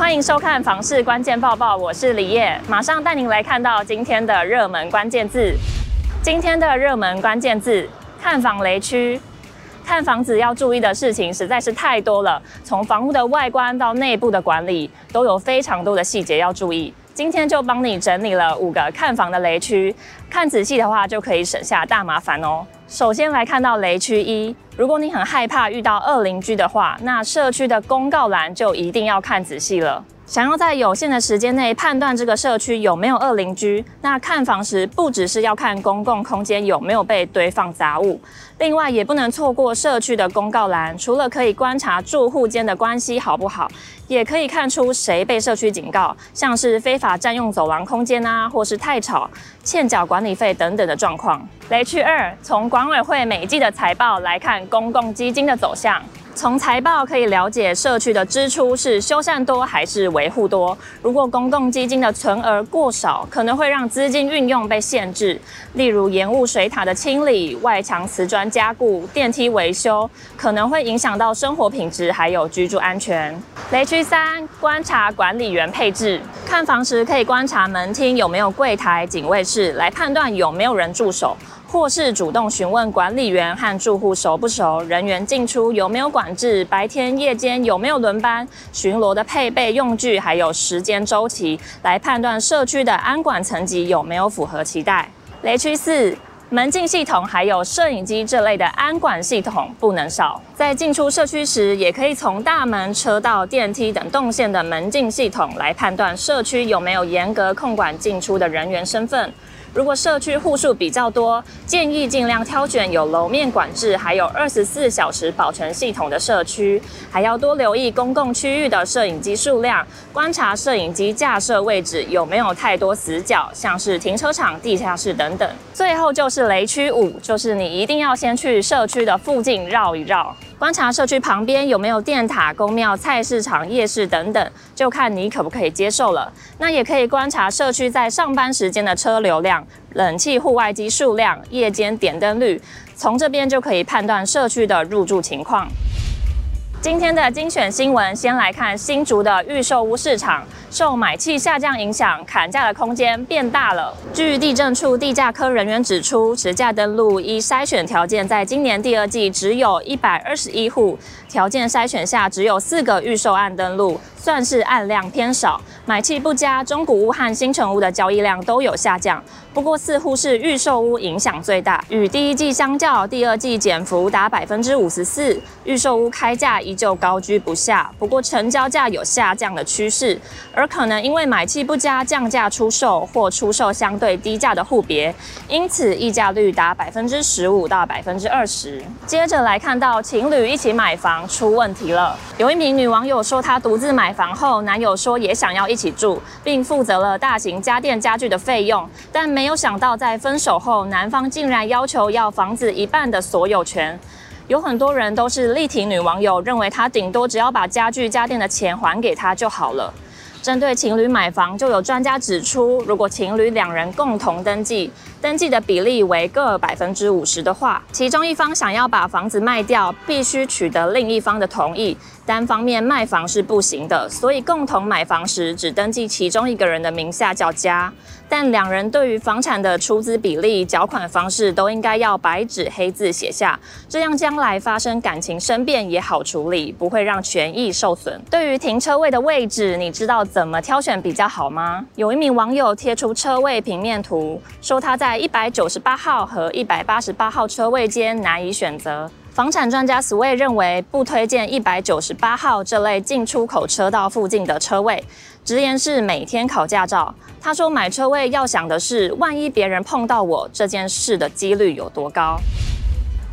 [0.00, 5.54] 欢迎收看房市关键报报，我是李叶，马上带您来看到今天的热门关键字。
[6.22, 7.86] 今天的热门关键字：
[8.18, 9.20] 看房雷区。
[9.84, 16.92] 看房子要注意的事情实在是太多了，从房屋的外观到内部的管理，都有非常多的细节要注意。
[17.12, 19.94] 今天就帮你整理了五个看房的雷区，
[20.30, 22.64] 看仔细的话就可以省下大麻烦哦。
[22.86, 30.04] 首先来看到雷区一，如果你很害怕遇到恶邻居的话，那社区的公告栏就一定要看仔细了。
[30.24, 38.20] 想要在有限的时间内判断这个社区有没有恶邻居，那看房时不只是要看公共空间有没有被堆放杂物，
[38.58, 40.96] 另外也不能错过社区的公告栏。
[40.96, 43.68] 除了可以观察住户间的关系好不好，
[44.06, 49.28] 也可以看出谁被社区警告，像是非法占用走廊空间啊，或是太吵、
[49.64, 51.40] 欠缴管管理费等等的状况。
[51.70, 55.98] 雷区二，从管委会每季的财报来看公共基金的走向。
[56.34, 60.76] 从财报可以了解社区的支出是修缮多还是维护多。
[61.02, 65.38] 如果公共基金的存额过少，可能会让资金运用被限制，
[65.74, 73.38] 例如延误水塔的清理、外墙瓷砖加固、电梯维修，可能会影响到生活品质还有居住安全。
[73.72, 76.20] 雷区三，观察管理员配置。
[76.46, 81.36] 看房时可以观察门厅有没有柜台、警卫室，来判断有没有人驻守。
[81.70, 95.08] 或是主动询问管理员和住户熟不熟，人员进出有没有管制，白天夜间有没有轮班，巡逻的配备用具还有时间周期，来判断社区的安管层级有没有符合期待。
[95.42, 96.12] 雷区四，
[96.48, 109.32] 门禁系统还有摄影机这类的安管系统不能少，在进出社区时，也可以从大门、车道、电梯等动线的门禁系统来判断社区有没有严格控管进出的人员身份。
[109.72, 125.48] 如果社区户数比较多，建议尽量挑选有楼面管制，还有二十四小时保存系统的社区，还要多留意公共区域的摄影机数量，观察摄影机架设位置有没有太多死角，像是停车场、地下室等等。
[125.72, 130.34] 最后就是雷区五，就是你一定要先去社区的附近绕一绕。
[130.58, 136.30] 观察社区旁边有没有电塔、公庙、菜市场、夜市等等，就看你可不可以接受了。
[136.58, 139.59] 那也可以观察社区在上班时间的车流量、
[139.94, 142.60] 冷气、户外机数量、夜间点灯率，
[142.94, 145.68] 从这边就可以判断社区的入住情况。
[146.82, 150.42] 今天的精选新闻，先来看新竹的预售屋市场。
[150.70, 153.92] 受买气下降影响，砍价的空间变大了。
[154.14, 160.96] 据地政处地价科人员指出，持价登录依筛选条件，在今年第二季只有一百二十一户，
[161.28, 165.60] 条件筛选下只有四个预售案登录，算是案量偏少。
[165.84, 169.22] 买气不佳，中古屋和新成屋的交易量都有下降。
[169.52, 177.90] 不过似乎是预售屋影响最大，与第一季相较，第二季减幅达百分之五十四，预售屋开价依旧高居不下。
[177.98, 180.16] 不过成交价有下降的趋势。
[180.54, 185.12] 而可能因为买气不佳降价出售，或出售相对低价的户别，
[185.48, 188.82] 因此溢价率达百分之十五到百分之二十。
[189.06, 203.98] 接着来看到情侣一起买房出问题了，有一名女网友说她独自买房后，男友说也想要一起住，并负责了大型家电家具的费用，但没有想到在分手后，男方竟然要求要房子一半的所有权。
[204.50, 209.94] 有很多人都是力挺女网友，认为她顶多只要把家具家电的钱还给她就好了。
[210.42, 214.90] 针对情侣买房，就有专家指出，如果情侣两人共同登记，
[215.20, 221.96] 登记的比例为各百分之五十的话，其中一方想要把房子卖掉，必须取得另一方的同意，
[222.26, 224.08] 单方面卖房是不行的。
[224.08, 227.92] 所以共同买房时，只登记其中一个人的名下叫家。
[228.30, 233.58] 但两人对于房产的出资比例、缴款方式都应该要白纸黑字写下，
[233.88, 238.18] 这样将来发生感情生变也好处理，不会让权益受损。
[238.30, 241.84] 对于停车位的位置，你知道怎么挑选比较好吗？
[241.96, 249.10] 有一名网友贴出车位平面图，说他在一百九十八号和一百八十八号车位间难以选择。
[249.32, 255.02] 房产专家 Sway 认为，不推荐一百九十八号这类进出口车道附近的车位。
[255.44, 257.14] 直言是每天考驾照。
[257.40, 262.38] 他说，买车位要想的是，万一别人碰到我这件事的几率有多高。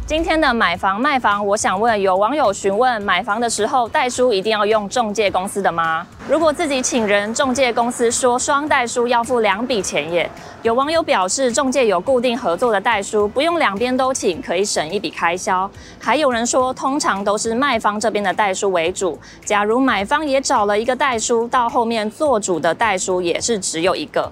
[0.08, 6.08] 今天的买房卖房，我想问有网友询问：买房的时候代书一定要用中介公司的吗？
[6.30, 10.32] 如果自己请人，中介公司说双代书要付两笔钱耶。
[10.62, 15.70] 有网友表示，中介有固定合作的代书，不用两边都请，可以省一笔开销。
[16.00, 19.20] 还有人说，通常都是卖方这边的代书为主。
[19.44, 24.32] 假如买方也找了一个代书，到后面做主的代书也是只有一个。